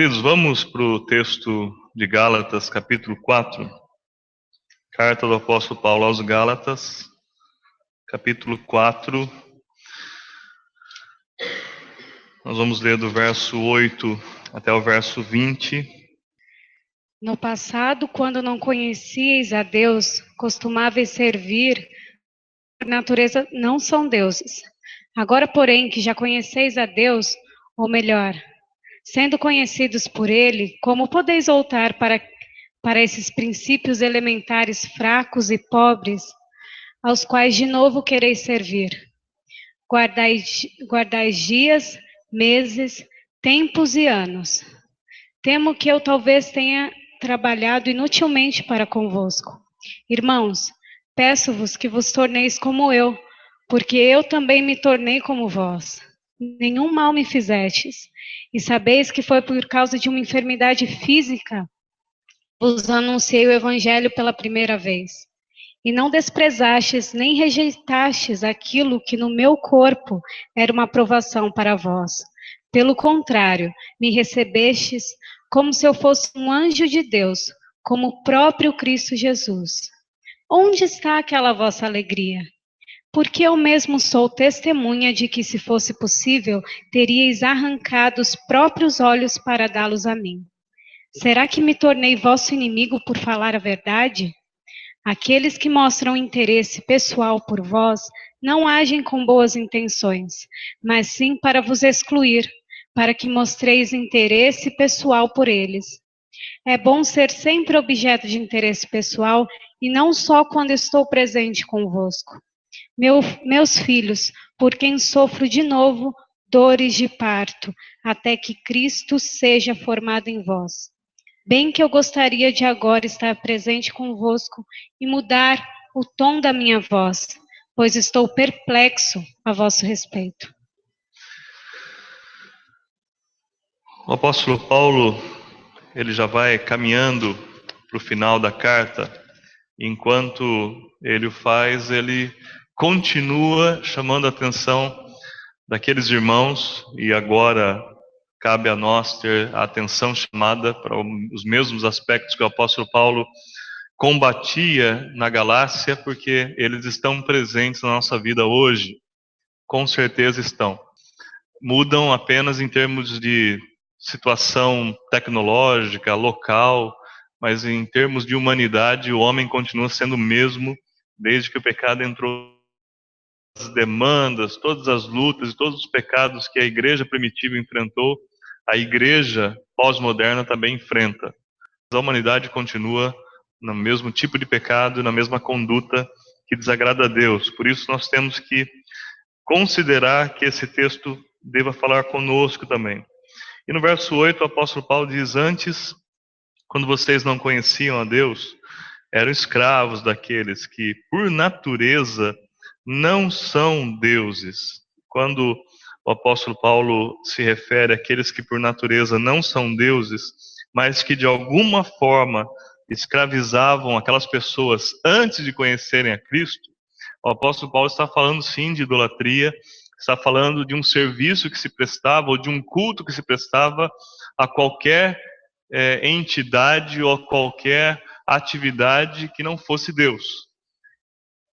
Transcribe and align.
Queridos, 0.00 0.22
vamos 0.22 0.64
para 0.64 0.82
o 0.82 1.04
texto 1.04 1.74
de 1.94 2.06
Gálatas, 2.06 2.70
capítulo 2.70 3.20
4. 3.20 3.70
Carta 4.94 5.26
do 5.26 5.34
apóstolo 5.34 5.78
Paulo 5.78 6.06
aos 6.06 6.22
Gálatas, 6.22 7.04
capítulo 8.08 8.56
4. 8.64 9.30
Nós 12.46 12.56
vamos 12.56 12.80
ler 12.80 12.96
do 12.96 13.10
verso 13.10 13.60
8 13.60 14.18
até 14.54 14.72
o 14.72 14.80
verso 14.80 15.22
20. 15.22 15.86
No 17.20 17.36
passado, 17.36 18.08
quando 18.08 18.42
não 18.42 18.58
conhecieis 18.58 19.52
a 19.52 19.62
Deus, 19.62 20.22
costumáveis 20.38 21.10
servir, 21.10 21.86
por 22.78 22.88
natureza 22.88 23.46
não 23.52 23.78
são 23.78 24.08
deuses. 24.08 24.62
Agora, 25.14 25.46
porém, 25.46 25.90
que 25.90 26.00
já 26.00 26.14
conheceis 26.14 26.78
a 26.78 26.86
Deus, 26.86 27.36
ou 27.76 27.86
melhor, 27.86 28.34
Sendo 29.12 29.36
conhecidos 29.36 30.06
por 30.06 30.30
ele, 30.30 30.78
como 30.80 31.08
podeis 31.08 31.46
voltar 31.46 31.98
para, 31.98 32.22
para 32.80 33.02
esses 33.02 33.28
princípios 33.28 34.02
elementares 34.02 34.84
fracos 34.96 35.50
e 35.50 35.58
pobres, 35.58 36.22
aos 37.02 37.24
quais 37.24 37.56
de 37.56 37.66
novo 37.66 38.04
quereis 38.04 38.38
servir? 38.42 38.90
Guardais, 39.90 40.64
guardais 40.88 41.36
dias, 41.36 41.98
meses, 42.32 43.04
tempos 43.42 43.96
e 43.96 44.06
anos. 44.06 44.64
Temo 45.42 45.74
que 45.74 45.88
eu 45.88 46.00
talvez 46.00 46.52
tenha 46.52 46.92
trabalhado 47.20 47.90
inutilmente 47.90 48.62
para 48.62 48.86
convosco. 48.86 49.60
Irmãos, 50.08 50.70
peço-vos 51.16 51.76
que 51.76 51.88
vos 51.88 52.12
torneis 52.12 52.60
como 52.60 52.92
eu, 52.92 53.18
porque 53.68 53.96
eu 53.96 54.22
também 54.22 54.62
me 54.62 54.76
tornei 54.76 55.20
como 55.20 55.48
vós 55.48 56.00
nenhum 56.40 56.90
mal 56.90 57.12
me 57.12 57.24
fizestes, 57.24 58.08
e 58.52 58.58
sabeis 58.58 59.10
que 59.10 59.22
foi 59.22 59.42
por 59.42 59.66
causa 59.68 59.98
de 59.98 60.08
uma 60.08 60.18
enfermidade 60.18 60.86
física 60.86 61.68
vos 62.60 62.90
anunciei 62.90 63.46
o 63.46 63.52
evangelho 63.52 64.10
pela 64.10 64.32
primeira 64.32 64.76
vez. 64.76 65.12
E 65.82 65.90
não 65.90 66.10
desprezastes 66.10 67.14
nem 67.14 67.34
rejeitastes 67.34 68.44
aquilo 68.44 69.00
que 69.00 69.16
no 69.16 69.30
meu 69.30 69.56
corpo 69.56 70.20
era 70.54 70.70
uma 70.70 70.82
aprovação 70.82 71.50
para 71.50 71.74
vós. 71.74 72.12
Pelo 72.70 72.94
contrário, 72.94 73.72
me 73.98 74.10
recebestes 74.10 75.04
como 75.50 75.72
se 75.72 75.86
eu 75.86 75.94
fosse 75.94 76.30
um 76.36 76.52
anjo 76.52 76.86
de 76.86 77.02
Deus, 77.02 77.40
como 77.82 78.08
o 78.08 78.22
próprio 78.22 78.76
Cristo 78.76 79.16
Jesus. 79.16 79.88
Onde 80.50 80.84
está 80.84 81.18
aquela 81.18 81.54
vossa 81.54 81.86
alegria? 81.86 82.42
Porque 83.12 83.42
eu 83.42 83.56
mesmo 83.56 83.98
sou 83.98 84.28
testemunha 84.28 85.12
de 85.12 85.26
que, 85.26 85.42
se 85.42 85.58
fosse 85.58 85.98
possível, 85.98 86.62
teríeis 86.92 87.42
arrancado 87.42 88.20
os 88.20 88.36
próprios 88.46 89.00
olhos 89.00 89.36
para 89.36 89.66
dá-los 89.66 90.06
a 90.06 90.14
mim. 90.14 90.44
Será 91.12 91.48
que 91.48 91.60
me 91.60 91.74
tornei 91.74 92.14
vosso 92.14 92.54
inimigo 92.54 93.02
por 93.04 93.18
falar 93.18 93.56
a 93.56 93.58
verdade? 93.58 94.32
Aqueles 95.04 95.58
que 95.58 95.68
mostram 95.68 96.16
interesse 96.16 96.80
pessoal 96.86 97.44
por 97.44 97.60
vós 97.60 98.02
não 98.40 98.68
agem 98.68 99.02
com 99.02 99.26
boas 99.26 99.56
intenções, 99.56 100.46
mas 100.82 101.08
sim 101.08 101.36
para 101.36 101.60
vos 101.60 101.82
excluir, 101.82 102.48
para 102.94 103.12
que 103.12 103.28
mostreis 103.28 103.92
interesse 103.92 104.70
pessoal 104.76 105.32
por 105.32 105.48
eles. 105.48 106.00
É 106.66 106.78
bom 106.78 107.02
ser 107.02 107.30
sempre 107.30 107.76
objeto 107.76 108.28
de 108.28 108.38
interesse 108.38 108.86
pessoal 108.88 109.48
e 109.82 109.90
não 109.90 110.12
só 110.12 110.44
quando 110.44 110.70
estou 110.70 111.08
presente 111.08 111.66
convosco. 111.66 112.40
Meu, 113.00 113.20
meus 113.46 113.78
filhos, 113.78 114.30
por 114.58 114.74
quem 114.74 114.98
sofro 114.98 115.48
de 115.48 115.62
novo 115.62 116.14
dores 116.50 116.92
de 116.92 117.08
parto, 117.08 117.72
até 118.04 118.36
que 118.36 118.54
Cristo 118.62 119.18
seja 119.18 119.74
formado 119.74 120.28
em 120.28 120.44
vós. 120.44 120.90
Bem 121.46 121.72
que 121.72 121.82
eu 121.82 121.88
gostaria 121.88 122.52
de 122.52 122.66
agora 122.66 123.06
estar 123.06 123.34
presente 123.40 123.90
convosco 123.90 124.66
e 125.00 125.06
mudar 125.06 125.66
o 125.96 126.04
tom 126.04 126.42
da 126.42 126.52
minha 126.52 126.78
voz, 126.78 127.26
pois 127.74 127.96
estou 127.96 128.28
perplexo 128.28 129.24
a 129.46 129.52
vosso 129.54 129.86
respeito. 129.86 130.54
O 134.06 134.12
apóstolo 134.12 134.60
Paulo, 134.60 135.14
ele 135.94 136.12
já 136.12 136.26
vai 136.26 136.58
caminhando 136.58 137.34
para 137.88 137.96
o 137.96 138.00
final 138.00 138.38
da 138.38 138.52
carta, 138.52 139.10
enquanto 139.78 140.44
ele 141.02 141.28
o 141.28 141.30
faz, 141.30 141.90
ele 141.90 142.30
continua 142.80 143.78
chamando 143.84 144.24
a 144.24 144.30
atenção 144.30 145.06
daqueles 145.68 146.08
irmãos, 146.08 146.82
e 146.96 147.12
agora 147.12 147.78
cabe 148.40 148.70
a 148.70 148.74
nós 148.74 149.20
ter 149.20 149.54
a 149.54 149.64
atenção 149.64 150.14
chamada 150.14 150.72
para 150.72 150.98
os 150.98 151.44
mesmos 151.44 151.84
aspectos 151.84 152.34
que 152.34 152.42
o 152.42 152.46
apóstolo 152.46 152.88
Paulo 152.90 153.26
combatia 153.98 155.06
na 155.14 155.28
Galácia, 155.28 155.94
porque 155.94 156.54
eles 156.56 156.86
estão 156.86 157.20
presentes 157.20 157.82
na 157.82 157.90
nossa 157.90 158.18
vida 158.18 158.46
hoje. 158.46 158.96
Com 159.66 159.86
certeza 159.86 160.40
estão. 160.40 160.80
Mudam 161.60 162.10
apenas 162.10 162.62
em 162.62 162.68
termos 162.68 163.20
de 163.20 163.58
situação 163.98 164.96
tecnológica, 165.10 166.14
local, 166.14 166.96
mas 167.38 167.62
em 167.62 167.84
termos 167.84 168.24
de 168.24 168.34
humanidade, 168.34 169.12
o 169.12 169.20
homem 169.20 169.46
continua 169.46 169.90
sendo 169.90 170.14
o 170.14 170.18
mesmo 170.18 170.74
desde 171.18 171.50
que 171.50 171.58
o 171.58 171.62
pecado 171.62 172.02
entrou 172.02 172.58
as 173.58 173.68
demandas, 173.74 174.56
todas 174.56 174.88
as 174.88 175.06
lutas 175.06 175.50
e 175.50 175.56
todos 175.56 175.80
os 175.80 175.86
pecados 175.86 176.48
que 176.48 176.58
a 176.58 176.64
igreja 176.64 177.04
primitiva 177.04 177.58
enfrentou, 177.58 178.18
a 178.68 178.76
igreja 178.76 179.56
pós-moderna 179.76 180.44
também 180.44 180.74
enfrenta. 180.74 181.34
A 181.92 181.98
humanidade 181.98 182.48
continua 182.50 183.14
no 183.60 183.74
mesmo 183.74 184.10
tipo 184.10 184.38
de 184.38 184.46
pecado, 184.46 185.02
na 185.02 185.12
mesma 185.12 185.40
conduta 185.40 186.08
que 186.46 186.56
desagrada 186.56 187.04
a 187.04 187.08
Deus. 187.08 187.50
Por 187.50 187.66
isso 187.66 187.90
nós 187.90 188.08
temos 188.08 188.38
que 188.38 188.66
considerar 189.44 190.34
que 190.34 190.44
esse 190.44 190.66
texto 190.66 191.18
deva 191.42 191.72
falar 191.72 192.04
conosco 192.04 192.66
também. 192.66 193.04
E 193.68 193.72
no 193.72 193.80
verso 193.80 194.14
8 194.14 194.40
o 194.40 194.46
apóstolo 194.46 194.86
Paulo 194.86 195.06
diz: 195.06 195.36
Antes, 195.36 195.94
quando 196.68 196.86
vocês 196.86 197.24
não 197.24 197.38
conheciam 197.38 198.00
a 198.00 198.04
Deus, 198.04 198.56
eram 199.12 199.30
escravos 199.30 200.02
daqueles 200.02 200.66
que, 200.66 200.94
por 201.10 201.30
natureza, 201.30 202.36
não 202.92 203.30
são 203.30 203.92
deuses. 204.00 204.80
Quando 205.08 205.56
o 206.04 206.10
apóstolo 206.10 206.60
Paulo 206.60 207.16
se 207.22 207.40
refere 207.40 207.94
àqueles 207.94 208.32
que 208.32 208.42
por 208.42 208.58
natureza 208.58 209.16
não 209.16 209.40
são 209.40 209.76
deuses, 209.76 210.22
mas 210.74 211.00
que 211.00 211.14
de 211.14 211.24
alguma 211.24 211.84
forma 211.84 212.44
escravizavam 212.88 213.96
aquelas 213.96 214.26
pessoas 214.26 214.90
antes 215.06 215.44
de 215.44 215.52
conhecerem 215.52 216.12
a 216.12 216.18
Cristo, 216.18 216.68
o 217.24 217.30
apóstolo 217.30 217.70
Paulo 217.70 217.86
está 217.86 218.08
falando 218.08 218.42
sim 218.42 218.72
de 218.72 218.82
idolatria, 218.82 219.54
está 219.96 220.16
falando 220.16 220.64
de 220.64 220.74
um 220.74 220.82
serviço 220.82 221.48
que 221.48 221.58
se 221.58 221.68
prestava 221.68 222.30
ou 222.30 222.38
de 222.38 222.50
um 222.50 222.60
culto 222.60 223.04
que 223.04 223.12
se 223.12 223.22
prestava 223.22 223.88
a 224.36 224.48
qualquer 224.48 225.16
é, 225.72 226.08
entidade 226.08 227.00
ou 227.00 227.12
a 227.12 227.24
qualquer 227.24 228.02
atividade 228.26 229.30
que 229.32 229.44
não 229.44 229.56
fosse 229.56 229.94
Deus. 229.94 230.49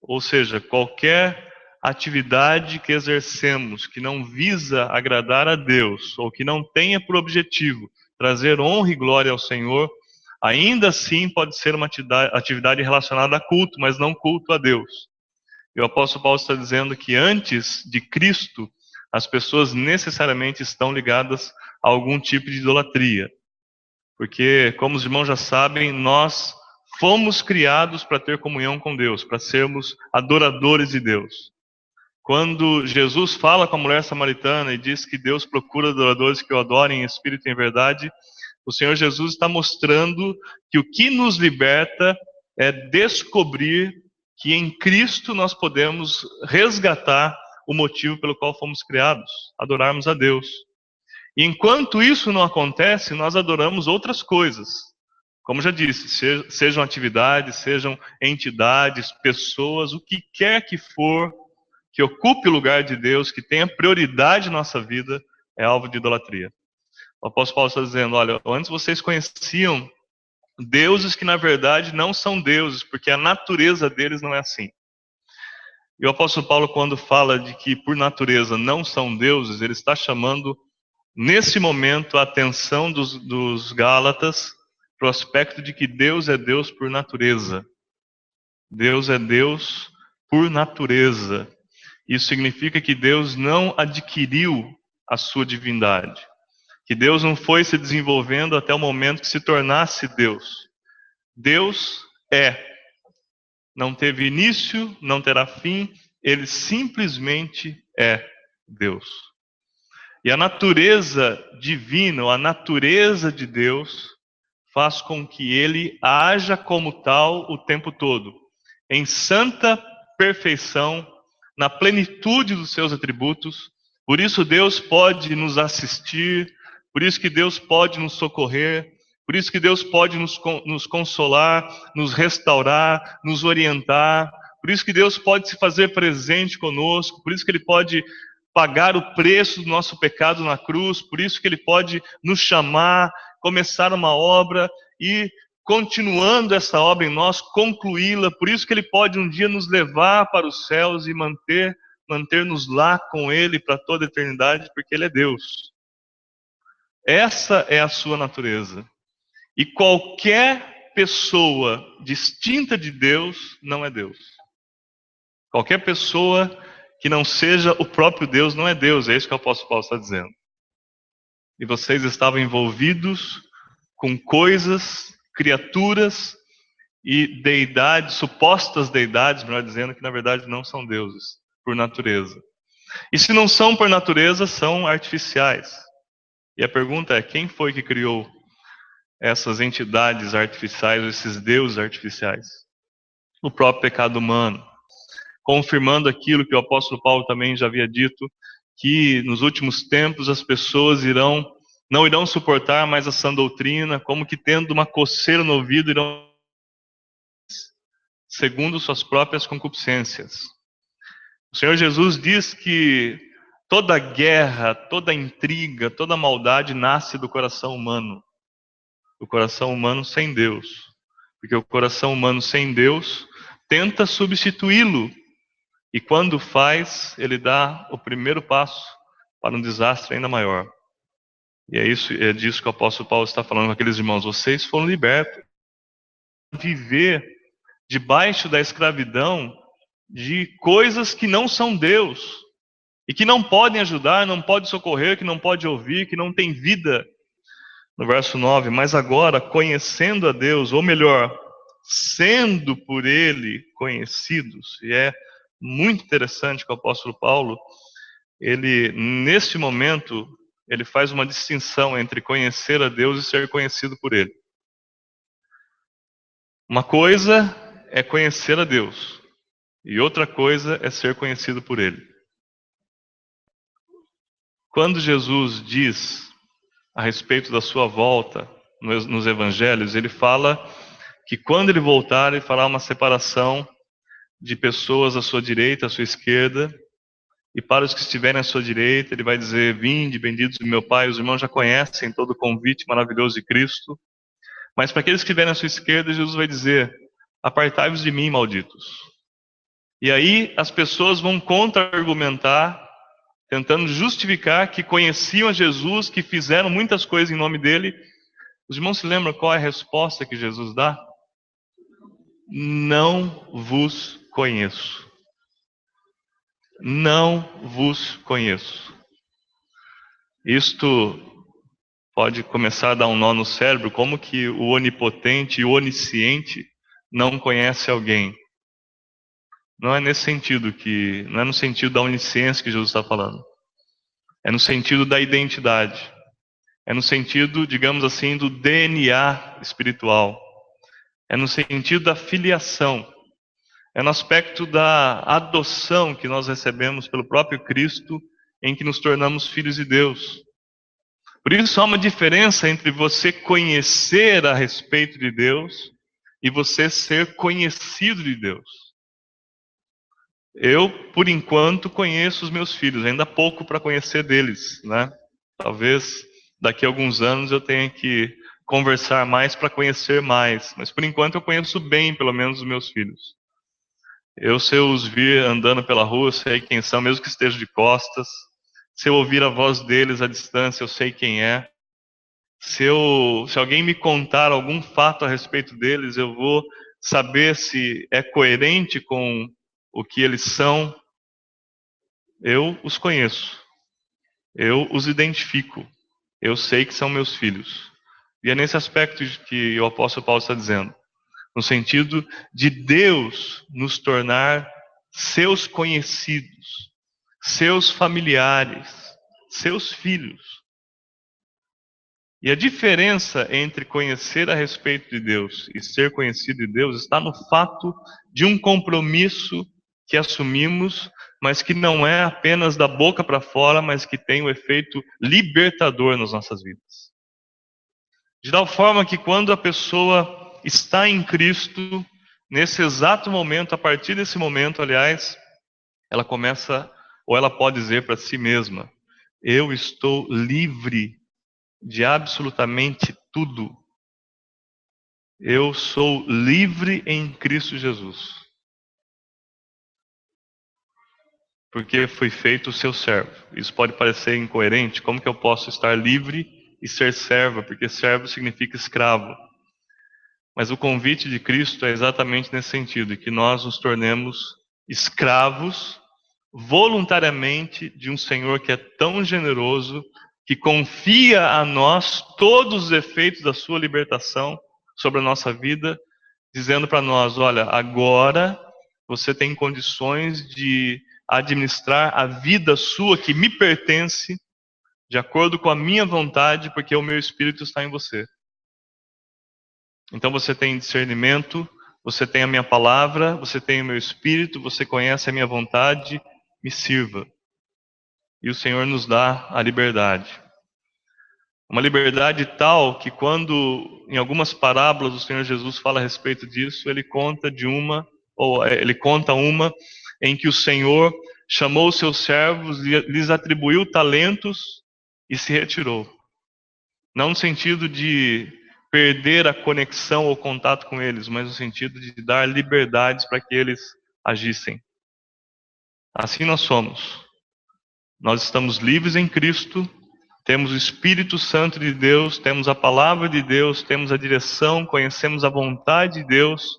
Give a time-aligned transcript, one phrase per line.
[0.07, 1.53] Ou seja, qualquer
[1.83, 7.91] atividade que exercemos que não visa agradar a Deus ou que não tenha por objetivo
[8.19, 9.91] trazer honra e glória ao Senhor,
[10.43, 11.89] ainda assim pode ser uma
[12.33, 15.09] atividade relacionada a culto, mas não culto a Deus.
[15.75, 18.71] E o apóstolo Paulo está dizendo que antes de Cristo,
[19.13, 21.53] as pessoas necessariamente estão ligadas
[21.85, 23.31] a algum tipo de idolatria.
[24.17, 26.56] Porque, como os irmãos já sabem, nós
[26.99, 31.53] Fomos criados para ter comunhão com Deus, para sermos adoradores de Deus.
[32.23, 36.59] Quando Jesus fala com a mulher samaritana e diz que Deus procura adoradores que o
[36.59, 38.11] adorem em espírito e em verdade,
[38.67, 40.37] o Senhor Jesus está mostrando
[40.71, 42.17] que o que nos liberta
[42.59, 43.95] é descobrir
[44.39, 47.39] que em Cristo nós podemos resgatar
[47.69, 50.49] o motivo pelo qual fomos criados, adorarmos a Deus.
[51.37, 54.96] E enquanto isso não acontece, nós adoramos outras coisas.
[55.47, 56.09] Como já disse,
[56.51, 61.33] sejam atividades, sejam entidades, pessoas, o que quer que for
[61.93, 65.23] que ocupe o lugar de Deus, que tenha prioridade na nossa vida,
[65.57, 66.53] é alvo de idolatria.
[67.23, 69.89] O apóstolo Paulo está dizendo: olha, antes vocês conheciam
[70.59, 74.69] deuses que na verdade não são deuses, porque a natureza deles não é assim.
[76.01, 79.95] E o apóstolo Paulo, quando fala de que por natureza não são deuses, ele está
[79.95, 80.59] chamando,
[81.17, 84.56] nesse momento, a atenção dos, dos Gálatas
[84.99, 87.65] para o aspecto de que Deus é Deus por natureza.
[88.71, 89.91] Deus é Deus
[90.29, 91.49] por natureza.
[92.09, 94.75] Isso significa que Deus não adquiriu
[95.09, 96.21] a sua divindade.
[96.87, 100.69] Que Deus não foi se desenvolvendo até o momento que se tornasse Deus.
[101.37, 102.77] Deus é
[103.77, 108.27] não teve início, não terá fim, ele simplesmente é
[108.67, 109.07] Deus.
[110.25, 114.16] E a natureza divina, a natureza de Deus,
[114.77, 118.35] faz com que ele haja como tal o tempo todo,
[118.91, 119.83] em santa
[120.19, 121.07] perfeição,
[121.57, 123.71] na plenitude dos seus atributos.
[124.05, 126.53] Por isso Deus pode nos assistir,
[126.93, 128.93] por isso que Deus pode nos socorrer,
[129.25, 134.31] por isso que Deus pode nos, nos consolar, nos restaurar, nos orientar.
[134.61, 137.23] Por isso que Deus pode se fazer presente conosco.
[137.23, 138.05] Por isso que Ele pode
[138.55, 141.01] pagar o preço do nosso pecado na cruz.
[141.01, 143.11] Por isso que Ele pode nos chamar,
[143.47, 144.69] começar uma obra
[145.01, 145.31] e
[145.63, 148.29] continuando essa obra em nós, concluí-la.
[148.29, 151.77] Por isso que Ele pode um dia nos levar para os céus e manter
[152.09, 155.73] manter-nos lá com Ele para toda a eternidade, porque Ele é Deus.
[157.07, 158.85] Essa é a sua natureza.
[159.57, 164.19] E qualquer pessoa distinta de Deus não é Deus.
[165.51, 166.51] Qualquer pessoa
[167.01, 169.85] que não seja o próprio Deus não é Deus, é isso que o apóstolo Paulo
[169.85, 170.31] está dizendo.
[171.59, 173.43] E vocês estavam envolvidos
[173.97, 176.37] com coisas, criaturas
[177.05, 182.39] e deidades, supostas deidades, melhor dizendo, que na verdade não são deuses, por natureza.
[183.13, 185.73] E se não são por natureza, são artificiais.
[186.57, 188.27] E a pergunta é: quem foi que criou
[189.21, 192.47] essas entidades artificiais, esses deuses artificiais.
[193.43, 194.63] O próprio pecado humano.
[195.43, 198.31] Confirmando aquilo que o apóstolo Paulo também já havia dito,
[198.77, 201.53] que nos últimos tempos as pessoas irão
[201.89, 206.29] não irão suportar mais a sã doutrina, como que tendo uma coceira no ouvido irão
[208.29, 210.43] segundo suas próprias concupiscências.
[211.55, 213.19] O Senhor Jesus diz que
[213.69, 218.21] toda guerra, toda intriga, toda maldade nasce do coração humano
[219.19, 220.67] o coração humano sem Deus.
[221.41, 223.27] Porque o coração humano sem Deus
[223.69, 225.11] tenta substituí-lo.
[225.93, 228.85] E quando faz, ele dá o primeiro passo
[229.41, 230.71] para um desastre ainda maior.
[231.71, 234.25] E é isso, é disso que o apóstolo Paulo está falando com aqueles irmãos.
[234.25, 235.43] Vocês foram libertos.
[236.53, 237.25] Viver
[237.89, 239.57] debaixo da escravidão
[240.09, 242.45] de coisas que não são Deus.
[243.09, 246.53] E que não podem ajudar, não podem socorrer, que não podem ouvir, que não têm
[246.53, 247.05] vida
[247.97, 251.37] no verso 9, mas agora, conhecendo a Deus, ou melhor,
[251.83, 255.15] sendo por Ele conhecidos, e é
[255.61, 257.59] muito interessante que o apóstolo Paulo,
[258.41, 260.27] ele, nesse momento,
[260.69, 264.33] ele faz uma distinção entre conhecer a Deus e ser conhecido por Ele.
[266.69, 267.55] Uma coisa
[267.91, 269.23] é conhecer a Deus,
[269.85, 272.03] e outra coisa é ser conhecido por Ele.
[274.71, 276.29] Quando Jesus diz
[276.95, 278.51] a respeito da sua volta
[278.83, 280.59] nos evangelhos, ele fala
[281.27, 283.67] que quando ele voltar, ele fará uma separação
[284.41, 286.73] de pessoas à sua direita, à sua esquerda,
[287.57, 290.83] e para os que estiverem à sua direita, ele vai dizer: Vinde, benditos do meu
[290.83, 291.09] Pai.
[291.09, 293.99] Os irmãos já conhecem todo o convite maravilhoso de Cristo.
[294.77, 296.95] Mas para aqueles que estiverem à sua esquerda, Jesus vai dizer:
[297.43, 298.85] Apartai-vos de mim, malditos.
[300.03, 302.87] E aí as pessoas vão contra-argumentar
[303.49, 307.95] tentando justificar que conheciam a Jesus, que fizeram muitas coisas em nome dele.
[308.69, 310.99] Os irmãos se lembram qual é a resposta que Jesus dá?
[312.49, 315.11] Não vos conheço.
[316.79, 318.95] Não vos conheço.
[320.45, 321.19] Isto
[322.15, 326.67] pode começar a dar um nó no cérebro, como que o onipotente e o onisciente
[327.11, 328.37] não conhece alguém?
[329.81, 333.43] Não é nesse sentido que, não é no sentido da onisciência que Jesus está falando.
[334.45, 336.13] É no sentido da identidade.
[336.87, 340.39] É no sentido, digamos assim, do DNA espiritual.
[341.27, 343.16] É no sentido da filiação.
[343.97, 348.21] É no aspecto da adoção que nós recebemos pelo próprio Cristo,
[348.63, 350.43] em que nos tornamos filhos de Deus.
[351.43, 355.93] Por isso há uma diferença entre você conhecer a respeito de Deus
[356.43, 358.69] e você ser conhecido de Deus.
[360.55, 365.11] Eu, por enquanto, conheço os meus filhos, ainda pouco para conhecer deles, né?
[365.57, 366.23] Talvez
[366.61, 368.31] daqui a alguns anos eu tenha que
[368.67, 370.75] conversar mais para conhecer mais.
[370.77, 373.36] Mas por enquanto eu conheço bem, pelo menos, os meus filhos.
[374.39, 377.59] Eu, se eu os vir andando pela rua, eu sei quem são, mesmo que estejam
[377.59, 378.29] de costas.
[378.95, 381.67] Se eu ouvir a voz deles à distância, eu sei quem é.
[382.61, 386.63] Se, eu, se alguém me contar algum fato a respeito deles, eu vou
[387.01, 389.49] saber se é coerente com
[389.93, 390.95] o que eles são.
[392.43, 393.59] Eu os conheço.
[394.55, 395.87] Eu os identifico.
[396.43, 397.91] Eu sei que são meus filhos.
[398.45, 400.95] E é nesse aspecto que o apóstolo Paulo está dizendo,
[401.57, 402.23] no sentido
[402.53, 404.71] de Deus nos tornar
[405.11, 406.93] seus conhecidos,
[407.43, 409.17] seus familiares,
[409.49, 410.43] seus filhos.
[412.43, 417.19] E a diferença entre conhecer a respeito de Deus e ser conhecido de Deus está
[417.19, 417.95] no fato
[418.31, 419.67] de um compromisso
[420.07, 421.11] que assumimos,
[421.43, 425.03] mas que não é apenas da boca para fora, mas que tem o um efeito
[425.21, 427.11] libertador nas nossas vidas.
[428.45, 432.05] De tal forma que quando a pessoa está em Cristo,
[432.51, 435.37] nesse exato momento, a partir desse momento, aliás,
[436.11, 436.91] ela começa,
[437.27, 438.91] ou ela pode dizer para si mesma:
[439.43, 441.17] Eu estou livre
[441.83, 443.77] de absolutamente tudo.
[445.39, 448.47] Eu sou livre em Cristo Jesus.
[451.71, 453.31] Porque foi feito o seu servo.
[453.53, 455.03] Isso pode parecer incoerente.
[455.03, 459.37] Como que eu posso estar livre e ser serva, porque servo significa escravo.
[460.57, 464.57] Mas o convite de Cristo é exatamente nesse sentido, que nós nos tornemos
[464.89, 466.01] escravos
[466.53, 470.03] voluntariamente de um Senhor que é tão generoso,
[470.47, 474.59] que confia a nós todos os efeitos da sua libertação
[474.97, 475.99] sobre a nossa vida,
[476.55, 478.59] dizendo para nós: olha, agora
[479.07, 484.37] você tem condições de administrar a vida sua que me pertence
[485.11, 488.27] de acordo com a minha vontade, porque o meu espírito está em você.
[490.13, 491.69] Então você tem discernimento,
[492.05, 496.21] você tem a minha palavra, você tem o meu espírito, você conhece a minha vontade,
[496.63, 497.27] me sirva.
[498.43, 500.41] E o Senhor nos dá a liberdade.
[501.69, 506.89] Uma liberdade tal que quando em algumas parábolas o Senhor Jesus fala a respeito disso,
[506.89, 509.75] ele conta de uma ou é, ele conta uma
[510.23, 511.13] em que o Senhor
[511.49, 514.83] chamou os seus servos lhes atribuiu talentos
[515.29, 516.09] e se retirou.
[517.15, 518.53] Não no sentido de
[518.91, 523.55] perder a conexão ou contato com eles, mas no sentido de dar liberdades para que
[523.55, 523.81] eles
[524.25, 524.81] agissem.
[526.15, 527.25] Assim nós somos.
[528.21, 529.89] Nós estamos livres em Cristo,
[530.45, 535.45] temos o Espírito Santo de Deus, temos a palavra de Deus, temos a direção, conhecemos
[535.45, 536.79] a vontade de Deus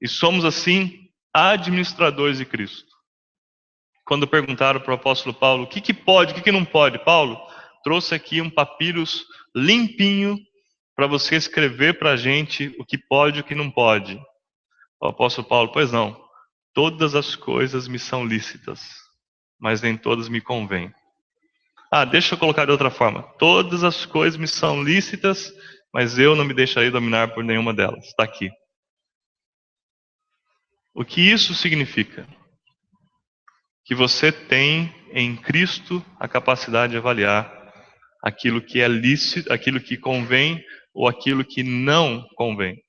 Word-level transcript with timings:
e 0.00 0.08
somos 0.08 0.44
assim 0.44 1.10
administradores 1.34 2.38
de 2.38 2.46
Cristo. 2.46 2.88
Quando 4.06 4.26
perguntaram 4.26 4.80
para 4.80 4.92
o 4.92 4.94
apóstolo 4.94 5.34
Paulo 5.34 5.64
o 5.64 5.66
que, 5.66 5.80
que 5.82 5.92
pode, 5.92 6.32
o 6.32 6.34
que, 6.34 6.40
que 6.40 6.52
não 6.52 6.64
pode, 6.64 7.04
Paulo, 7.04 7.38
trouxe 7.82 8.14
aqui 8.14 8.40
um 8.40 8.48
papyrus 8.48 9.26
limpinho 9.54 10.38
para 10.98 11.06
você 11.06 11.36
escrever 11.36 11.96
para 11.96 12.10
a 12.10 12.16
gente 12.16 12.74
o 12.76 12.84
que 12.84 12.98
pode 12.98 13.38
e 13.38 13.40
o 13.40 13.44
que 13.44 13.54
não 13.54 13.70
pode. 13.70 14.20
O 15.00 15.06
apóstolo 15.06 15.46
Paulo, 15.46 15.70
pois 15.70 15.92
não, 15.92 16.20
todas 16.74 17.14
as 17.14 17.36
coisas 17.36 17.86
me 17.86 18.00
são 18.00 18.26
lícitas, 18.26 18.80
mas 19.60 19.80
nem 19.80 19.96
todas 19.96 20.28
me 20.28 20.40
convêm. 20.40 20.92
Ah, 21.88 22.04
deixa 22.04 22.34
eu 22.34 22.38
colocar 22.38 22.64
de 22.64 22.72
outra 22.72 22.90
forma. 22.90 23.22
Todas 23.38 23.84
as 23.84 24.04
coisas 24.04 24.36
me 24.36 24.48
são 24.48 24.82
lícitas, 24.82 25.52
mas 25.94 26.18
eu 26.18 26.34
não 26.34 26.44
me 26.44 26.52
deixarei 26.52 26.90
dominar 26.90 27.32
por 27.32 27.44
nenhuma 27.44 27.72
delas. 27.72 28.04
Está 28.04 28.24
aqui. 28.24 28.50
O 30.92 31.04
que 31.04 31.20
isso 31.20 31.54
significa? 31.54 32.26
Que 33.84 33.94
você 33.94 34.32
tem 34.32 34.92
em 35.12 35.36
Cristo 35.36 36.04
a 36.18 36.26
capacidade 36.26 36.90
de 36.90 36.98
avaliar 36.98 37.56
aquilo 38.20 38.60
que 38.60 38.80
é 38.80 38.88
lícito, 38.88 39.52
aquilo 39.52 39.80
que 39.80 39.96
convém 39.96 40.60
ou 40.94 41.08
aquilo 41.08 41.44
que 41.44 41.62
não 41.62 42.26
convém. 42.34 42.82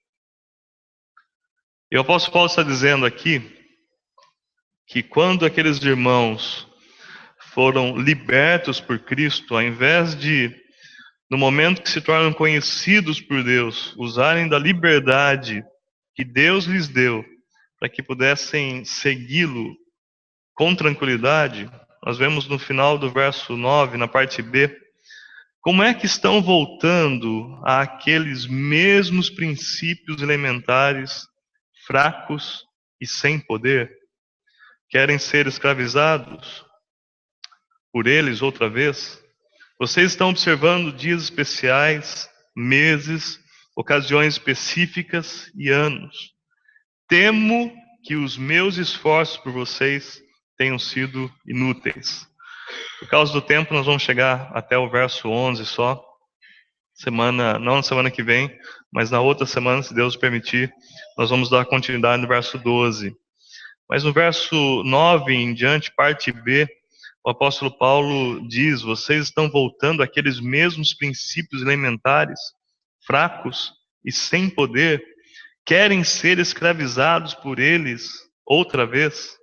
E 1.92 1.98
o 1.98 2.02
apóstolo 2.02 2.34
Paulo 2.34 2.50
está 2.50 2.64
dizendo 2.64 3.06
aqui 3.06 3.42
que 4.88 5.02
quando 5.02 5.46
aqueles 5.46 5.82
irmãos 5.84 6.68
foram 7.54 7.98
libertos 7.98 8.80
por 8.80 9.00
Cristo, 9.00 9.56
ao 9.56 9.62
invés 9.62 10.16
de, 10.16 10.56
no 11.30 11.38
momento 11.38 11.82
que 11.82 11.90
se 11.90 12.02
tornam 12.02 12.32
conhecidos 12.34 13.20
por 13.20 13.44
Deus, 13.44 13.96
usarem 13.98 14.48
da 14.48 14.58
liberdade 14.58 15.64
que 16.16 16.24
Deus 16.24 16.66
lhes 16.66 16.88
deu 16.88 17.24
para 17.80 17.90
que 17.90 18.04
pudessem 18.04 18.84
segui-lo 18.84 19.76
com 20.54 20.76
tranquilidade, 20.76 21.70
nós 22.04 22.18
vemos 22.18 22.48
no 22.48 22.60
final 22.60 22.98
do 22.98 23.10
verso 23.10 23.56
9, 23.56 23.98
na 23.98 24.08
parte 24.08 24.42
B, 24.42 24.76
como 25.62 25.84
é 25.84 25.94
que 25.94 26.06
estão 26.06 26.42
voltando 26.42 27.60
àqueles 27.66 28.48
mesmos 28.48 29.30
princípios 29.30 30.22
elementares, 30.22 31.28
fracos 31.86 32.64
e 33.00 33.06
sem 33.06 33.40
poder? 33.40 33.92
Querem 34.90 35.20
ser 35.20 35.48
escravizados 35.48 36.66
por 37.92 38.08
eles 38.08 38.42
outra 38.42 38.70
vez? 38.70 39.22
Vocês 39.78 40.12
estão 40.12 40.30
observando 40.30 40.94
dias 40.94 41.24
especiais, 41.24 42.30
meses, 42.56 43.40
ocasiões 43.76 44.36
específicas 44.36 45.52
e 45.56 45.70
anos. 45.70 46.34
Temo 47.08 47.74
que 48.04 48.16
os 48.16 48.38
meus 48.38 48.78
esforços 48.78 49.38
por 49.38 49.52
vocês 49.52 50.22
tenham 50.58 50.80
sido 50.80 51.30
inúteis. 51.46 52.28
Por 53.00 53.08
causa 53.08 53.32
do 53.32 53.42
tempo, 53.42 53.74
nós 53.74 53.86
vamos 53.86 54.04
chegar 54.04 54.52
até 54.54 54.78
o 54.78 54.90
verso 54.90 55.30
11 55.30 55.66
só. 55.66 56.06
Semana, 56.94 57.58
não 57.58 57.78
na 57.78 57.84
semana 57.84 58.12
que 58.12 58.22
vem, 58.22 58.54
mas 58.92 59.10
na 59.10 59.22
outra 59.22 59.46
semana, 59.46 59.82
se 59.82 59.94
Deus 59.94 60.18
permitir, 60.18 60.70
nós 61.18 61.30
vamos 61.30 61.50
dar 61.50 61.64
continuidade 61.64 62.22
no 62.22 62.28
verso 62.28 62.58
12. 62.58 63.16
Mas 63.88 64.04
no 64.04 64.12
verso 64.12 64.84
9 64.84 65.34
em 65.34 65.54
diante, 65.54 65.94
parte 65.96 66.30
B, 66.34 66.68
o 67.24 67.30
apóstolo 67.30 67.72
Paulo 67.78 68.46
diz: 68.50 68.82
Vocês 68.82 69.26
estão 69.26 69.50
voltando 69.50 70.04
àqueles 70.04 70.42
mesmos 70.42 70.94
princípios 70.94 71.62
elementares, 71.62 72.40
fracos 73.08 73.72
e 74.04 74.12
sem 74.12 74.50
poder, 74.50 75.02
querem 75.66 76.04
ser 76.04 76.38
escravizados 76.38 77.34
por 77.34 77.60
eles 77.60 78.12
outra 78.46 78.86
vez? 78.86 79.38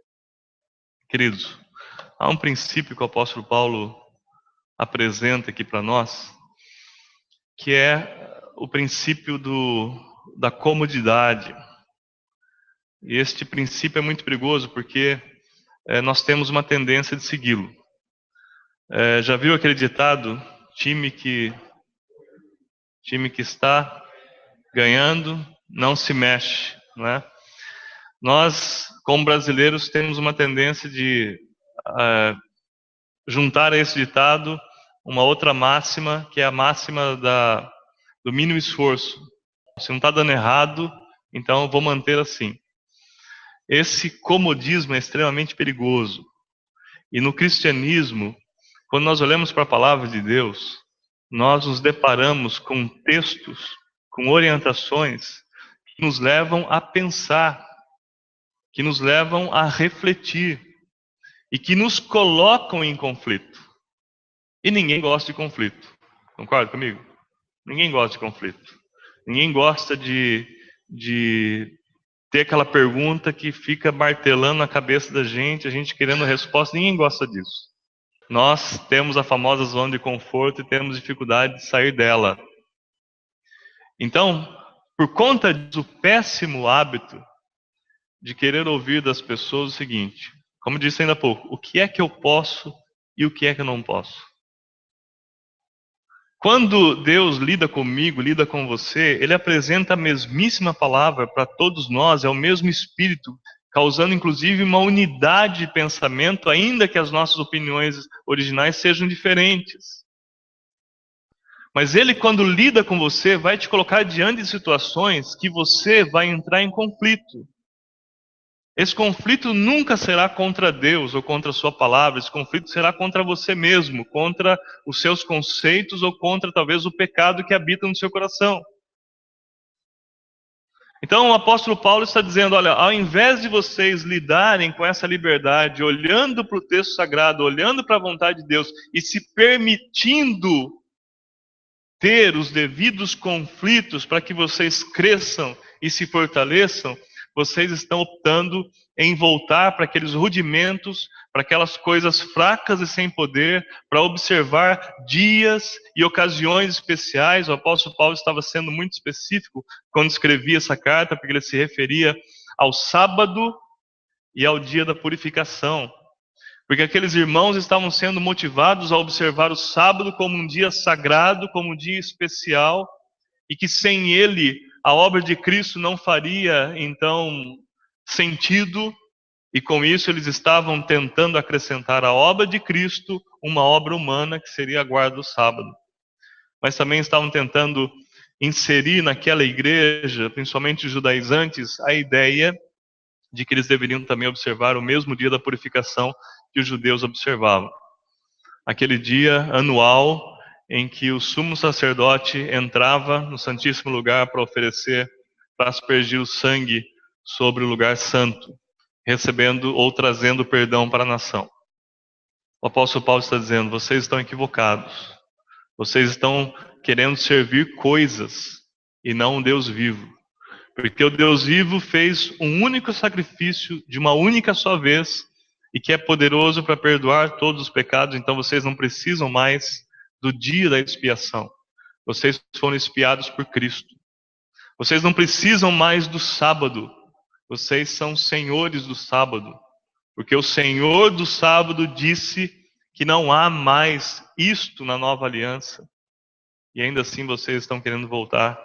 Queridos, 1.08 1.58
Há 2.18 2.30
um 2.30 2.36
princípio 2.36 2.96
que 2.96 3.02
o 3.02 3.06
apóstolo 3.06 3.44
Paulo 3.44 3.94
apresenta 4.78 5.50
aqui 5.50 5.62
para 5.62 5.82
nós, 5.82 6.34
que 7.58 7.74
é 7.74 8.40
o 8.56 8.66
princípio 8.66 9.36
do, 9.36 9.94
da 10.38 10.50
comodidade. 10.50 11.54
E 13.02 13.18
este 13.18 13.44
princípio 13.44 13.98
é 13.98 14.02
muito 14.02 14.24
perigoso 14.24 14.70
porque 14.70 15.20
é, 15.86 16.00
nós 16.00 16.22
temos 16.22 16.48
uma 16.48 16.62
tendência 16.62 17.14
de 17.16 17.22
segui-lo. 17.22 17.70
É, 18.90 19.20
já 19.20 19.36
viu 19.36 19.54
aquele 19.54 19.74
ditado? 19.74 20.42
Time 20.76 21.10
que 21.10 21.52
time 23.02 23.28
que 23.28 23.42
está 23.42 24.02
ganhando 24.74 25.46
não 25.68 25.94
se 25.94 26.14
mexe, 26.14 26.76
não 26.96 27.06
é? 27.06 27.30
Nós, 28.20 28.88
como 29.04 29.24
brasileiros, 29.24 29.90
temos 29.90 30.18
uma 30.18 30.32
tendência 30.32 30.88
de 30.88 31.38
uh, 31.90 32.40
juntar 33.28 33.72
a 33.72 33.76
esse 33.76 33.98
ditado 33.98 34.60
uma 35.04 35.22
outra 35.22 35.54
máxima, 35.54 36.28
que 36.32 36.40
é 36.40 36.44
a 36.44 36.50
máxima 36.50 37.16
da, 37.16 37.72
do 38.24 38.32
mínimo 38.32 38.58
esforço. 38.58 39.20
Se 39.78 39.90
não 39.90 39.96
está 39.96 40.10
dando 40.10 40.32
errado, 40.32 40.92
então 41.32 41.70
vou 41.70 41.80
manter 41.80 42.18
assim. 42.18 42.58
Esse 43.68 44.10
comodismo 44.20 44.94
é 44.94 44.98
extremamente 44.98 45.54
perigoso. 45.54 46.24
E 47.12 47.20
no 47.20 47.32
cristianismo, 47.32 48.36
quando 48.88 49.04
nós 49.04 49.20
olhamos 49.20 49.52
para 49.52 49.62
a 49.62 49.66
palavra 49.66 50.08
de 50.08 50.20
Deus, 50.20 50.78
nós 51.30 51.66
nos 51.66 51.80
deparamos 51.80 52.58
com 52.58 52.88
textos, 52.88 53.76
com 54.10 54.28
orientações 54.28 55.42
que 55.94 56.04
nos 56.04 56.18
levam 56.18 56.66
a 56.68 56.80
pensar, 56.80 57.64
que 58.72 58.82
nos 58.82 59.00
levam 59.00 59.52
a 59.52 59.68
refletir 59.68 60.65
e 61.50 61.58
que 61.58 61.76
nos 61.76 62.00
colocam 62.00 62.84
em 62.84 62.96
conflito. 62.96 63.60
E 64.64 64.70
ninguém 64.70 65.00
gosta 65.00 65.32
de 65.32 65.36
conflito. 65.36 65.94
Concorda 66.34 66.70
comigo? 66.70 67.04
Ninguém 67.64 67.90
gosta 67.90 68.12
de 68.12 68.18
conflito. 68.18 68.78
Ninguém 69.26 69.52
gosta 69.52 69.96
de, 69.96 70.46
de 70.88 71.72
ter 72.30 72.40
aquela 72.40 72.64
pergunta 72.64 73.32
que 73.32 73.52
fica 73.52 73.90
martelando 73.90 74.58
na 74.58 74.68
cabeça 74.68 75.12
da 75.12 75.24
gente, 75.24 75.66
a 75.66 75.70
gente 75.70 75.94
querendo 75.94 76.24
resposta. 76.24 76.76
Ninguém 76.76 76.96
gosta 76.96 77.26
disso. 77.26 77.70
Nós 78.28 78.78
temos 78.88 79.16
a 79.16 79.22
famosa 79.22 79.64
zona 79.64 79.92
de 79.92 79.98
conforto 79.98 80.60
e 80.60 80.68
temos 80.68 81.00
dificuldade 81.00 81.54
de 81.54 81.66
sair 81.66 81.92
dela. 81.92 82.38
Então, 84.00 84.46
por 84.96 85.12
conta 85.14 85.54
do 85.54 85.84
péssimo 85.84 86.66
hábito 86.66 87.22
de 88.20 88.34
querer 88.34 88.66
ouvir 88.66 89.00
das 89.00 89.20
pessoas 89.20 89.72
o 89.72 89.76
seguinte, 89.76 90.32
como 90.66 90.80
disse 90.80 91.00
ainda 91.00 91.12
há 91.12 91.16
pouco, 91.16 91.46
o 91.48 91.56
que 91.56 91.78
é 91.78 91.86
que 91.86 92.02
eu 92.02 92.10
posso 92.10 92.74
e 93.16 93.24
o 93.24 93.30
que 93.30 93.46
é 93.46 93.54
que 93.54 93.60
eu 93.60 93.64
não 93.64 93.80
posso? 93.80 94.20
Quando 96.40 97.04
Deus 97.04 97.36
lida 97.36 97.68
comigo, 97.68 98.20
lida 98.20 98.44
com 98.44 98.66
você, 98.66 99.16
Ele 99.22 99.32
apresenta 99.32 99.94
a 99.94 99.96
mesmíssima 99.96 100.74
palavra 100.74 101.24
para 101.24 101.46
todos 101.46 101.88
nós, 101.88 102.24
é 102.24 102.28
o 102.28 102.34
mesmo 102.34 102.68
Espírito 102.68 103.38
causando 103.70 104.12
inclusive 104.12 104.64
uma 104.64 104.78
unidade 104.78 105.60
de 105.60 105.72
pensamento, 105.72 106.50
ainda 106.50 106.88
que 106.88 106.98
as 106.98 107.12
nossas 107.12 107.36
opiniões 107.38 107.98
originais 108.26 108.74
sejam 108.74 109.06
diferentes. 109.06 110.04
Mas 111.72 111.94
ele, 111.94 112.12
quando 112.12 112.42
lida 112.42 112.82
com 112.82 112.98
você, 112.98 113.36
vai 113.36 113.56
te 113.56 113.68
colocar 113.68 114.02
diante 114.02 114.42
de 114.42 114.48
situações 114.48 115.36
que 115.36 115.48
você 115.48 116.04
vai 116.04 116.26
entrar 116.26 116.60
em 116.60 116.72
conflito. 116.72 117.46
Esse 118.76 118.94
conflito 118.94 119.54
nunca 119.54 119.96
será 119.96 120.28
contra 120.28 120.70
Deus 120.70 121.14
ou 121.14 121.22
contra 121.22 121.50
a 121.50 121.54
Sua 121.54 121.72
palavra, 121.72 122.18
esse 122.18 122.30
conflito 122.30 122.68
será 122.68 122.92
contra 122.92 123.24
você 123.24 123.54
mesmo, 123.54 124.04
contra 124.04 124.58
os 124.86 125.00
seus 125.00 125.24
conceitos 125.24 126.02
ou 126.02 126.16
contra 126.16 126.52
talvez 126.52 126.84
o 126.84 126.92
pecado 126.92 127.44
que 127.44 127.54
habita 127.54 127.86
no 127.86 127.96
seu 127.96 128.10
coração. 128.10 128.62
Então 131.02 131.30
o 131.30 131.34
apóstolo 131.34 131.76
Paulo 131.76 132.04
está 132.04 132.20
dizendo: 132.20 132.54
olha, 132.54 132.72
ao 132.72 132.92
invés 132.92 133.40
de 133.40 133.48
vocês 133.48 134.02
lidarem 134.02 134.72
com 134.72 134.84
essa 134.84 135.06
liberdade, 135.06 135.82
olhando 135.82 136.44
para 136.44 136.58
o 136.58 136.66
texto 136.66 136.94
sagrado, 136.94 137.44
olhando 137.44 137.84
para 137.84 137.96
a 137.96 138.00
vontade 138.00 138.42
de 138.42 138.48
Deus 138.48 138.70
e 138.92 139.00
se 139.00 139.32
permitindo 139.32 140.70
ter 141.98 142.36
os 142.36 142.50
devidos 142.50 143.14
conflitos 143.14 144.04
para 144.04 144.20
que 144.20 144.34
vocês 144.34 144.84
cresçam 144.84 145.56
e 145.80 145.88
se 145.88 146.06
fortaleçam, 146.06 146.96
vocês 147.36 147.70
estão 147.70 148.00
optando 148.00 148.64
em 148.98 149.14
voltar 149.14 149.72
para 149.72 149.84
aqueles 149.84 150.14
rudimentos, 150.14 151.06
para 151.30 151.42
aquelas 151.42 151.76
coisas 151.76 152.18
fracas 152.18 152.80
e 152.80 152.86
sem 152.86 153.10
poder, 153.10 153.62
para 153.90 154.00
observar 154.00 154.80
dias 155.06 155.74
e 155.94 156.02
ocasiões 156.02 156.70
especiais. 156.70 157.50
O 157.50 157.52
apóstolo 157.52 157.94
Paulo 157.94 158.14
estava 158.14 158.40
sendo 158.40 158.72
muito 158.72 158.94
específico 158.94 159.62
quando 159.90 160.08
escrevia 160.10 160.56
essa 160.56 160.78
carta, 160.78 161.14
porque 161.14 161.30
ele 161.30 161.42
se 161.42 161.58
referia 161.58 162.16
ao 162.56 162.72
sábado 162.72 163.54
e 164.34 164.46
ao 164.46 164.58
dia 164.58 164.86
da 164.86 164.94
purificação. 164.94 165.92
Porque 166.66 166.82
aqueles 166.82 167.14
irmãos 167.14 167.54
estavam 167.54 167.90
sendo 167.90 168.18
motivados 168.18 168.90
a 168.90 168.96
observar 168.96 169.52
o 169.52 169.56
sábado 169.56 170.10
como 170.14 170.36
um 170.36 170.46
dia 170.46 170.70
sagrado, 170.70 171.50
como 171.50 171.72
um 171.72 171.76
dia 171.76 171.98
especial, 171.98 172.88
e 173.48 173.54
que 173.54 173.68
sem 173.68 174.12
ele 174.12 174.58
a 174.86 174.94
obra 174.94 175.20
de 175.20 175.34
Cristo 175.34 175.80
não 175.80 175.96
faria 175.96 176.72
então 176.76 177.58
sentido, 178.06 178.94
e 179.52 179.60
com 179.60 179.84
isso 179.84 180.08
eles 180.08 180.28
estavam 180.28 180.80
tentando 180.80 181.36
acrescentar 181.36 182.04
à 182.04 182.12
obra 182.12 182.46
de 182.46 182.60
Cristo 182.60 183.20
uma 183.42 183.62
obra 183.62 183.96
humana 183.96 184.38
que 184.38 184.48
seria 184.48 184.80
a 184.80 184.84
guarda 184.84 185.16
do 185.16 185.24
sábado. 185.24 185.68
Mas 186.62 186.76
também 186.76 187.00
estavam 187.00 187.28
tentando 187.28 187.90
inserir 188.40 189.02
naquela 189.02 189.42
igreja, 189.42 190.30
principalmente 190.30 190.86
os 190.86 190.92
judaizantes, 190.92 191.80
a 191.80 191.92
ideia 191.92 192.56
de 193.32 193.44
que 193.44 193.54
eles 193.54 193.66
deveriam 193.66 194.04
também 194.04 194.28
observar 194.28 194.76
o 194.76 194.82
mesmo 194.82 195.16
dia 195.16 195.28
da 195.28 195.38
purificação 195.40 196.14
que 196.52 196.60
os 196.60 196.66
judeus 196.68 197.02
observavam. 197.02 197.68
Aquele 198.64 198.98
dia 198.98 199.48
anual 199.52 200.35
em 200.68 200.88
que 200.88 201.12
o 201.12 201.20
sumo 201.20 201.56
sacerdote 201.56 202.38
entrava 202.38 203.20
no 203.20 203.38
Santíssimo 203.38 203.90
Lugar 203.90 204.26
para 204.28 204.42
oferecer, 204.42 205.08
para 205.56 205.68
aspergir 205.68 206.20
o 206.20 206.26
sangue 206.26 206.84
sobre 207.24 207.64
o 207.64 207.68
lugar 207.68 207.96
santo, 207.96 208.54
recebendo 209.06 209.74
ou 209.74 209.92
trazendo 209.92 210.44
perdão 210.44 210.90
para 210.90 211.04
a 211.04 211.06
nação. 211.06 211.48
O 212.60 212.66
apóstolo 212.66 213.04
Paulo 213.04 213.22
está 213.22 213.38
dizendo: 213.38 213.70
vocês 213.70 214.04
estão 214.04 214.18
equivocados, 214.18 215.14
vocês 215.78 216.10
estão 216.10 216.52
querendo 216.82 217.16
servir 217.16 217.74
coisas 217.76 218.60
e 219.04 219.14
não 219.14 219.36
um 219.36 219.42
Deus 219.42 219.68
vivo. 219.68 220.14
Porque 220.74 221.02
o 221.02 221.10
Deus 221.10 221.44
vivo 221.44 221.80
fez 221.80 222.34
um 222.40 222.62
único 222.62 222.92
sacrifício 222.92 223.82
de 223.88 223.98
uma 223.98 224.12
única 224.12 224.52
só 224.52 224.76
vez 224.76 225.24
e 225.72 225.80
que 225.80 225.92
é 225.92 225.98
poderoso 225.98 226.62
para 226.62 226.76
perdoar 226.76 227.36
todos 227.36 227.62
os 227.62 227.70
pecados, 227.70 228.16
então 228.16 228.34
vocês 228.34 228.64
não 228.64 228.74
precisam 228.74 229.28
mais 229.28 229.85
do 230.20 230.32
dia 230.32 230.70
da 230.70 230.78
expiação. 230.78 231.50
Vocês 232.04 232.40
foram 232.56 232.76
expiados 232.76 233.28
por 233.30 233.44
Cristo. 233.46 233.94
Vocês 234.78 235.02
não 235.02 235.12
precisam 235.12 235.70
mais 235.70 236.06
do 236.06 236.18
sábado. 236.18 236.90
Vocês 237.48 237.90
são 237.90 238.16
senhores 238.16 238.86
do 238.86 238.94
sábado. 238.94 239.58
Porque 240.14 240.34
o 240.34 240.42
Senhor 240.42 241.10
do 241.10 241.26
sábado 241.26 241.86
disse 241.86 242.54
que 242.94 243.04
não 243.04 243.30
há 243.30 243.50
mais 243.50 244.24
isto 244.38 244.84
na 244.84 244.96
nova 244.96 245.26
aliança. 245.26 245.88
E 246.74 246.82
ainda 246.82 247.00
assim 247.00 247.26
vocês 247.26 247.62
estão 247.62 247.80
querendo 247.80 248.08
voltar 248.08 248.58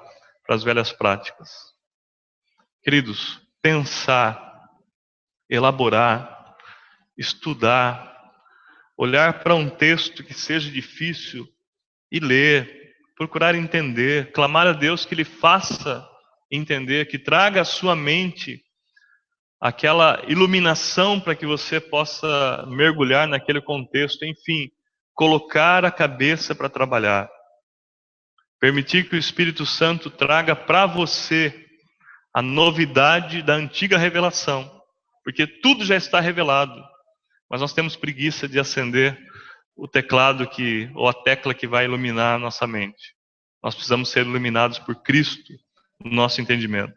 para 0.45 0.55
as 0.55 0.63
velhas 0.63 0.91
práticas. 0.91 1.49
Queridos, 2.83 3.41
pensar, 3.61 4.69
elaborar, 5.49 6.55
estudar, 7.17 8.11
olhar 9.01 9.41
para 9.41 9.55
um 9.55 9.67
texto 9.67 10.23
que 10.23 10.31
seja 10.31 10.69
difícil 10.69 11.47
e 12.11 12.19
ler, 12.19 12.93
procurar 13.17 13.55
entender, 13.55 14.31
clamar 14.31 14.67
a 14.67 14.73
Deus 14.73 15.05
que 15.05 15.15
lhe 15.15 15.23
faça 15.23 16.07
entender, 16.51 17.07
que 17.07 17.17
traga 17.17 17.61
à 17.61 17.65
sua 17.65 17.95
mente 17.95 18.63
aquela 19.59 20.23
iluminação 20.27 21.19
para 21.19 21.33
que 21.33 21.47
você 21.47 21.79
possa 21.79 22.63
mergulhar 22.67 23.27
naquele 23.27 23.59
contexto, 23.59 24.23
enfim, 24.23 24.69
colocar 25.15 25.83
a 25.83 25.89
cabeça 25.89 26.53
para 26.53 26.69
trabalhar. 26.69 27.27
Permitir 28.59 29.09
que 29.09 29.15
o 29.15 29.19
Espírito 29.19 29.65
Santo 29.65 30.11
traga 30.11 30.55
para 30.55 30.85
você 30.85 31.65
a 32.31 32.41
novidade 32.43 33.41
da 33.41 33.55
antiga 33.55 33.97
revelação, 33.97 34.71
porque 35.23 35.47
tudo 35.47 35.83
já 35.83 35.95
está 35.95 36.19
revelado 36.19 36.90
mas 37.51 37.59
nós 37.59 37.73
temos 37.73 37.97
preguiça 37.97 38.47
de 38.47 38.57
acender 38.57 39.19
o 39.75 39.85
teclado 39.85 40.47
que 40.47 40.89
ou 40.95 41.09
a 41.09 41.13
tecla 41.13 41.53
que 41.53 41.67
vai 41.67 41.83
iluminar 41.83 42.35
a 42.35 42.39
nossa 42.39 42.65
mente. 42.65 43.13
Nós 43.61 43.75
precisamos 43.75 44.07
ser 44.07 44.21
iluminados 44.21 44.79
por 44.79 44.95
Cristo 45.03 45.53
no 45.99 46.11
nosso 46.11 46.39
entendimento. 46.39 46.93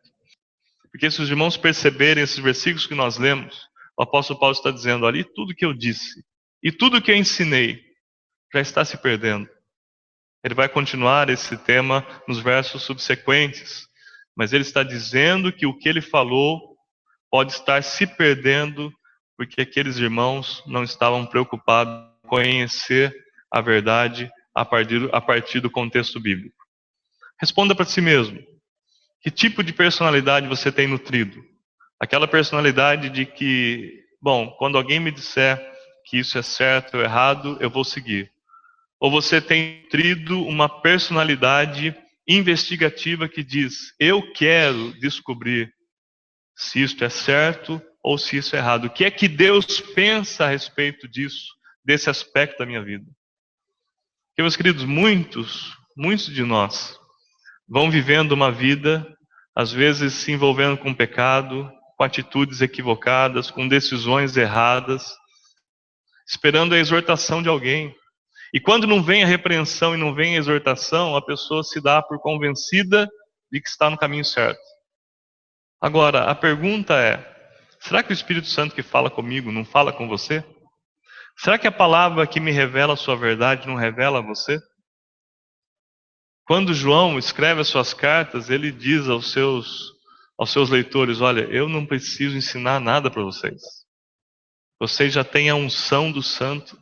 Porque 0.93 1.11
se 1.11 1.21
os 1.21 1.29
irmãos 1.29 1.57
perceberem 1.57 2.23
esses 2.23 2.39
versículos 2.39 2.87
que 2.87 2.95
nós 2.95 3.19
lemos, 3.19 3.69
o 3.99 4.05
apóstolo 4.05 4.39
Paulo 4.39 4.55
está 4.55 4.71
dizendo 4.71 5.09
ali 5.09 5.25
tudo 5.25 5.57
que 5.57 5.65
eu 5.65 5.75
disse 5.75 6.25
e 6.63 6.71
tudo 6.71 7.03
que 7.03 7.11
eu 7.11 7.17
ensinei 7.17 7.83
já 8.53 8.61
está 8.61 8.85
se 8.85 8.97
perdendo. 8.97 9.51
Ele 10.45 10.55
vai 10.55 10.69
continuar 10.69 11.31
esse 11.31 11.57
tema 11.57 12.07
nos 12.29 12.39
versos 12.39 12.85
subsequentes, 12.85 13.89
mas 14.37 14.53
ele 14.53 14.63
está 14.63 14.85
dizendo 14.85 15.53
que 15.53 15.67
o 15.67 15.77
que 15.77 15.89
ele 15.89 16.01
falou 16.01 16.77
pode 17.29 17.51
estar 17.51 17.83
se 17.83 18.07
perdendo 18.07 18.93
porque 19.37 19.61
aqueles 19.61 19.99
irmãos 19.99 20.63
não 20.67 20.83
estavam 20.83 21.27
preocupados 21.27 21.93
em 22.25 22.29
conhecer 22.29 23.15
a 23.51 23.61
verdade 23.61 24.31
a 24.55 24.65
partir, 24.65 25.09
a 25.13 25.21
partir 25.21 25.61
do 25.61 25.71
contexto 25.71 26.21
bíblico. 26.21 26.65
Responda 27.41 27.75
para 27.75 27.85
si 27.85 28.01
mesmo: 28.01 28.39
que 29.21 29.31
tipo 29.31 29.63
de 29.63 29.73
personalidade 29.73 30.49
você 30.49 30.71
tem 30.71 30.87
nutrido? 30.87 31.43
Aquela 31.99 32.29
personalidade 32.29 33.09
de 33.09 33.25
que, 33.25 34.05
bom, 34.21 34.51
quando 34.59 34.77
alguém 34.77 35.01
me 35.01 35.11
disser 35.11 35.59
que 36.07 36.19
isso 36.19 36.39
é 36.39 36.43
certo 36.43 36.97
ou 36.97 37.03
errado, 37.03 37.57
eu 37.61 37.71
vou 37.71 37.85
seguir. 37.85 38.31
Ou 39.01 39.11
você 39.11 39.41
tem 39.41 39.83
nutrido 39.83 40.45
uma 40.45 40.69
personalidade 40.69 41.97
investigativa 42.27 43.29
que 43.29 43.43
diz: 43.43 43.95
eu 43.99 44.33
quero 44.33 44.93
descobrir 45.01 45.73
se 46.57 46.83
isto 46.83 47.05
é 47.05 47.09
certo 47.09 47.83
ou 48.05 48.19
se 48.19 48.37
isso 48.37 48.55
é 48.55 48.59
errado. 48.59 48.85
O 48.85 48.91
que 48.91 49.03
é 49.03 49.11
que 49.11 49.27
Deus 49.27 49.81
pensa 49.81 50.45
a 50.45 50.49
respeito 50.49 51.09
disso, 51.09 51.47
desse 51.83 52.11
aspecto 52.11 52.59
da 52.59 52.67
minha 52.67 52.85
vida? 52.85 53.07
Porque, 54.29 54.43
meus 54.43 54.57
queridos, 54.57 54.85
muitos, 54.85 55.75
muitos 55.97 56.27
de 56.27 56.43
nós 56.45 57.01
vão 57.67 57.91
vivendo 57.91 58.33
uma 58.33 58.53
vida, 58.53 59.07
às 59.57 59.73
vezes 59.73 60.13
se 60.13 60.31
envolvendo 60.33 60.77
com 60.77 60.93
pecado, 60.93 61.73
com 61.97 62.05
atitudes 62.05 62.61
equivocadas, 62.61 63.51
com 63.51 63.67
decisões 63.67 64.37
erradas, 64.37 65.15
esperando 66.29 66.75
a 66.75 66.79
exortação 66.79 67.43
de 67.43 67.49
alguém. 67.49 67.97
E 68.53 68.61
quando 68.61 68.87
não 68.87 69.03
vem 69.03 69.25
a 69.25 69.27
repreensão 69.27 69.95
e 69.95 69.99
não 69.99 70.15
vem 70.15 70.35
a 70.35 70.39
exortação, 70.39 71.17
a 71.17 71.25
pessoa 71.25 71.65
se 71.65 71.81
dá 71.81 72.03
por 72.03 72.21
convencida 72.21 73.09
de 73.51 73.63
que 73.63 73.69
está 73.69 73.89
no 73.89 73.97
caminho 73.97 74.25
certo. 74.25 74.61
Agora, 75.81 76.25
a 76.25 76.35
pergunta 76.35 76.95
é: 76.95 77.34
será 77.85 78.03
que 78.03 78.11
o 78.11 78.13
Espírito 78.13 78.49
Santo 78.49 78.75
que 78.75 78.83
fala 78.83 79.11
comigo 79.11 79.53
não 79.53 79.65
fala 79.65 79.93
com 79.93 80.09
você? 80.09 80.45
Será 81.37 81.59
que 81.59 81.67
a 81.67 81.73
palavra 81.73 82.27
que 82.27 82.41
me 82.41 82.51
revela 82.51 82.95
a 82.95 82.97
sua 82.97 83.17
verdade 83.17 83.67
não 83.67 83.75
revela 83.75 84.19
a 84.19 84.23
você? 84.23 84.59
Quando 86.47 86.75
João 86.75 87.19
escreve 87.19 87.61
as 87.61 87.69
suas 87.69 87.95
cartas, 87.95 88.51
ele 88.51 88.71
diz 88.71 89.09
aos 89.09 89.33
seus, 89.33 89.93
aos 90.39 90.51
seus 90.51 90.71
leitores: 90.71 91.21
Olha, 91.21 91.43
eu 91.43 91.69
não 91.69 91.87
preciso 91.87 92.37
ensinar 92.37 92.81
nada 92.81 93.11
para 93.11 93.23
vocês. 93.23 93.63
Vocês 94.79 95.13
já 95.13 95.25
têm 95.25 95.49
a 95.49 95.55
unção 95.55 96.13
do 96.13 96.23
santo. 96.23 96.79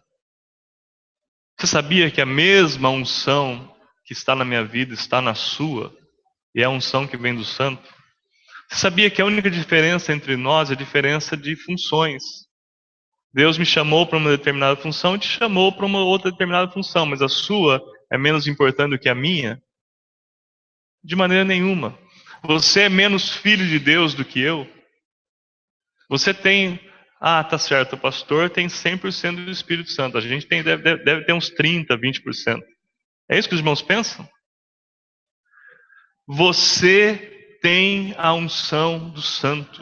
Você 1.59 1.67
sabia 1.67 2.11
que 2.11 2.21
a 2.21 2.27
mesma 2.27 2.89
unção 2.89 3.73
que 4.05 4.13
está 4.13 4.35
na 4.35 4.45
minha 4.45 4.65
vida 4.65 4.95
está 4.95 5.23
na 5.23 5.35
sua? 5.35 5.97
E 6.55 6.61
é 6.61 6.65
a 6.65 6.71
unção 6.71 7.07
que 7.07 7.17
vem 7.17 7.35
do 7.35 7.45
santo? 7.45 7.89
Sabia 8.75 9.11
que 9.11 9.21
a 9.21 9.27
única 9.27 9.51
diferença 9.51 10.13
entre 10.13 10.35
nós 10.35 10.71
é 10.71 10.73
a 10.73 10.77
diferença 10.77 11.37
de 11.37 11.55
funções? 11.55 12.23
Deus 13.33 13.59
me 13.59 13.67
chamou 13.67 14.07
para 14.07 14.19
uma 14.19 14.31
determinada 14.31 14.81
função 14.81 15.15
e 15.15 15.19
te 15.19 15.29
chamou 15.29 15.73
para 15.73 15.85
uma 15.85 16.03
outra 16.03 16.31
determinada 16.31 16.71
função, 16.71 17.05
mas 17.05 17.21
a 17.21 17.29
sua 17.29 17.83
é 18.11 18.17
menos 18.17 18.47
importante 18.47 18.91
do 18.91 18.99
que 18.99 19.09
a 19.09 19.15
minha? 19.15 19.63
De 21.05 21.15
maneira 21.15 21.45
nenhuma. 21.45 21.99
Você 22.43 22.83
é 22.83 22.89
menos 22.89 23.31
filho 23.31 23.67
de 23.67 23.79
Deus 23.79 24.15
do 24.15 24.25
que 24.25 24.41
eu? 24.41 24.67
Você 26.09 26.33
tem, 26.33 26.81
ah, 27.21 27.45
tá 27.45 27.59
certo, 27.59 27.95
o 27.95 27.99
pastor 27.99 28.51
tem 28.51 28.67
100% 28.69 29.45
do 29.45 29.51
Espírito 29.51 29.91
Santo, 29.91 30.17
a 30.17 30.21
gente 30.21 30.47
tem, 30.47 30.63
deve, 30.63 30.97
deve 30.97 31.25
ter 31.25 31.33
uns 31.33 31.51
30%, 31.51 31.87
20%. 31.89 32.61
É 33.31 33.39
isso 33.39 33.49
que 33.49 33.55
os 33.55 33.61
irmãos 33.61 33.83
pensam? 33.83 34.29
Você 36.27 37.32
tem 37.63 38.15
a 38.19 38.35
unção 38.35 39.09
do 39.09 39.23
Santo. 39.23 39.81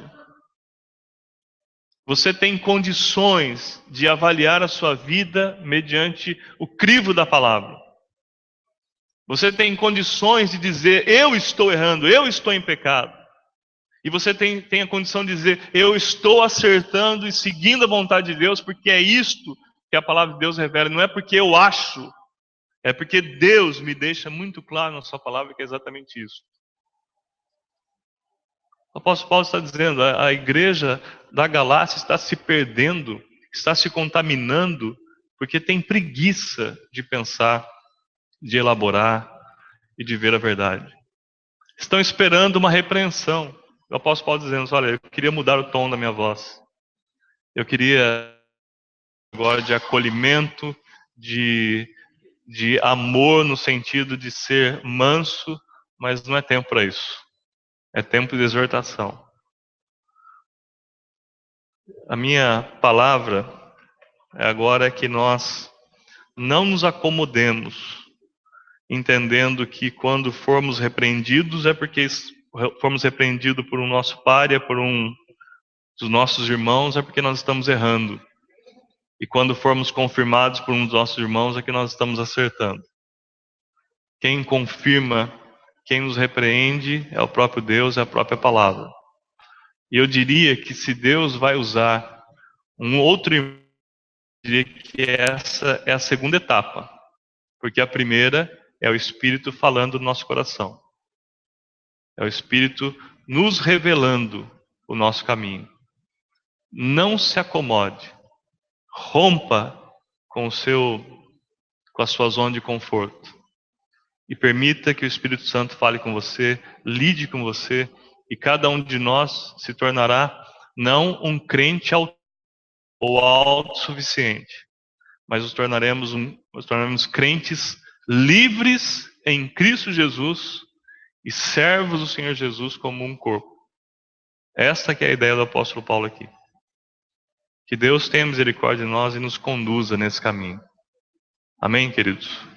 Você 2.07 2.35
tem 2.35 2.59
condições 2.59 3.83
de 3.89 4.07
avaliar 4.07 4.63
a 4.63 4.69
sua 4.69 4.95
vida 4.95 5.59
mediante 5.63 6.39
o 6.59 6.67
crivo 6.67 7.15
da 7.15 7.25
palavra. 7.25 7.77
Você 9.27 9.51
tem 9.51 9.75
condições 9.75 10.51
de 10.51 10.59
dizer: 10.59 11.09
eu 11.09 11.35
estou 11.35 11.73
errando, 11.73 12.07
eu 12.07 12.27
estou 12.27 12.53
em 12.53 12.61
pecado. 12.61 13.19
E 14.05 14.11
você 14.11 14.35
tem, 14.35 14.61
tem 14.61 14.83
a 14.83 14.87
condição 14.87 15.25
de 15.25 15.35
dizer: 15.35 15.71
eu 15.73 15.97
estou 15.97 16.43
acertando 16.43 17.27
e 17.27 17.33
seguindo 17.33 17.85
a 17.85 17.89
vontade 17.89 18.33
de 18.33 18.39
Deus, 18.39 18.61
porque 18.61 18.91
é 18.91 19.01
isto 19.01 19.57
que 19.89 19.97
a 19.97 20.03
palavra 20.03 20.35
de 20.35 20.41
Deus 20.41 20.59
revela. 20.59 20.89
Não 20.89 21.01
é 21.01 21.09
porque 21.09 21.37
eu 21.37 21.55
acho, 21.57 22.13
é 22.83 22.93
porque 22.93 23.23
Deus 23.23 23.81
me 23.81 23.95
deixa 23.95 24.29
muito 24.29 24.61
claro 24.61 24.97
na 24.97 25.03
Sua 25.03 25.19
palavra 25.19 25.55
que 25.55 25.63
é 25.63 25.65
exatamente 25.65 26.23
isso. 26.23 26.43
O 28.95 28.99
apóstolo 28.99 29.29
Paulo 29.29 29.45
está 29.45 29.61
dizendo: 29.61 30.03
a, 30.03 30.33
igreja 30.33 31.01
da 31.33 31.47
Galácia 31.47 31.99
está 31.99 32.19
se 32.19 32.35
perdendo, 32.35 33.23
está 33.53 33.75
se 33.75 33.89
contaminando, 33.89 34.97
porque 35.39 35.61
tem 35.61 35.81
preguiça 35.81 36.77
de 36.93 37.03
pensar, 37.03 37.67
de 38.43 38.57
elaborar 38.57 39.31
e 39.99 40.05
de 40.05 40.17
ver 40.17 40.35
a 40.35 40.39
verdade. 40.39 40.93
Estão 41.79 42.01
esperando 42.01 42.57
uma 42.57 42.71
repreensão. 42.71 43.57
O 43.89 43.97
apóstolo 43.97 44.27
Paulo 44.27 44.43
dizendo: 44.43 44.75
Olha, 44.75 44.91
eu 44.91 44.99
queria 44.99 45.31
mudar 45.31 45.59
o 45.59 45.71
tom 45.71 45.89
da 45.89 45.97
minha 45.97 46.13
voz. 46.13 46.61
Eu 47.55 47.65
queria 47.65 48.37
agora 49.33 49.63
de 49.63 49.73
acolhimento, 49.73 50.77
de, 51.17 51.89
de 52.47 52.81
amor 52.81 53.45
no 53.45 53.57
sentido 53.57 54.17
de 54.17 54.31
ser 54.31 54.83
manso, 54.85 55.61
mas 55.99 56.23
não 56.25 56.37
é 56.37 56.43
tempo 56.43 56.69
para 56.69 56.85
isso. 56.85 57.30
É 57.95 58.03
tempo 58.03 58.37
de 58.37 58.43
exortação. 58.43 59.23
A 62.09 62.17
minha 62.17 62.63
palavra 62.81 63.49
agora 64.33 64.87
é 64.87 64.91
que 64.91 65.09
nós 65.09 65.71
não 66.37 66.65
nos 66.65 66.85
acomodemos, 66.85 67.99
entendendo 68.89 69.67
que 69.67 69.91
quando 69.91 70.33
formos 70.33 70.79
repreendidos 70.79 71.67
é 71.67 71.75
porque 71.75 72.07
formos 72.81 73.03
repreendidos 73.03 73.69
por 73.69 73.81
um 73.81 73.87
nosso 73.87 74.23
pária, 74.23 74.61
por 74.61 74.79
um 74.79 75.13
dos 75.99 76.09
nossos 76.09 76.49
irmãos, 76.49 76.97
é 76.97 77.03
porque 77.03 77.21
nós 77.21 77.39
estamos 77.39 77.69
errando. 77.69 78.21
E 79.21 79.27
quando 79.27 79.55
formos 79.55 79.91
confirmados 79.91 80.61
por 80.61 80.73
um 80.73 80.85
dos 80.85 80.95
nossos 80.95 81.19
irmãos, 81.19 81.57
é 81.57 81.63
que 81.63 81.73
nós 81.73 81.91
estamos 81.91 82.19
acertando. 82.19 82.83
Quem 84.21 84.43
confirma 84.43 85.33
quem 85.91 86.03
nos 86.03 86.17
repreende 86.17 87.05
é 87.11 87.21
o 87.21 87.27
próprio 87.27 87.61
Deus, 87.61 87.97
é 87.97 88.03
a 88.03 88.07
própria 88.07 88.39
palavra. 88.39 88.89
E 89.91 89.97
eu 89.97 90.07
diria 90.07 90.57
que 90.57 90.73
se 90.73 90.95
Deus 90.95 91.35
vai 91.35 91.57
usar 91.57 92.25
um 92.79 93.01
outro, 93.01 93.35
eu 93.35 93.61
diria 94.45 94.63
que 94.63 95.03
essa 95.03 95.83
é 95.85 95.91
a 95.91 95.99
segunda 95.99 96.37
etapa, 96.37 96.89
porque 97.59 97.81
a 97.81 97.89
primeira 97.89 98.49
é 98.81 98.89
o 98.89 98.95
Espírito 98.95 99.51
falando 99.51 99.99
no 99.99 100.05
nosso 100.05 100.25
coração. 100.27 100.81
É 102.17 102.23
o 102.23 102.29
Espírito 102.29 102.95
nos 103.27 103.59
revelando 103.59 104.49
o 104.87 104.95
nosso 104.95 105.25
caminho. 105.25 105.69
Não 106.71 107.19
se 107.19 107.41
acomode. 107.41 108.15
Rompa 108.93 109.77
com 110.29 110.47
o 110.47 110.53
seu 110.53 111.05
com 111.93 112.03
a 112.03 112.07
sua 112.07 112.29
zona 112.29 112.55
de 112.55 112.61
conforto 112.61 113.40
e 114.31 114.37
permita 114.37 114.95
que 114.95 115.05
o 115.05 115.09
Espírito 115.09 115.43
Santo 115.43 115.77
fale 115.77 115.99
com 115.99 116.15
você, 116.15 116.63
lide 116.87 117.27
com 117.27 117.43
você, 117.43 117.91
e 118.31 118.37
cada 118.37 118.69
um 118.69 118.81
de 118.81 118.97
nós 118.97 119.57
se 119.59 119.75
tornará 119.75 120.47
não 120.77 121.21
um 121.25 121.37
crente 121.37 121.93
ou 121.97 122.17
autossuficiente, 123.19 124.55
mas 125.29 125.43
nos 125.43 125.53
tornaremos, 125.53 126.15
um, 126.15 126.39
nos 126.55 126.65
tornaremos 126.65 127.07
crentes 127.07 127.77
livres 128.09 129.11
em 129.27 129.49
Cristo 129.49 129.93
Jesus 129.93 130.61
e 131.25 131.33
servos 131.33 131.99
do 131.99 132.07
Senhor 132.07 132.35
Jesus 132.35 132.77
como 132.77 133.05
um 133.05 133.17
corpo. 133.17 133.51
Esta 134.57 134.95
que 134.95 135.05
é 135.05 135.09
a 135.09 135.13
ideia 135.13 135.35
do 135.35 135.43
apóstolo 135.43 135.85
Paulo 135.85 136.07
aqui. 136.07 136.29
Que 137.67 137.77
Deus 137.77 138.09
tenha 138.09 138.27
misericórdia 138.27 138.85
de 138.85 138.91
nós 138.91 139.17
e 139.17 139.19
nos 139.19 139.37
conduza 139.37 139.97
nesse 139.97 140.21
caminho. 140.21 140.61
Amém, 141.61 141.91
queridos? 141.91 142.50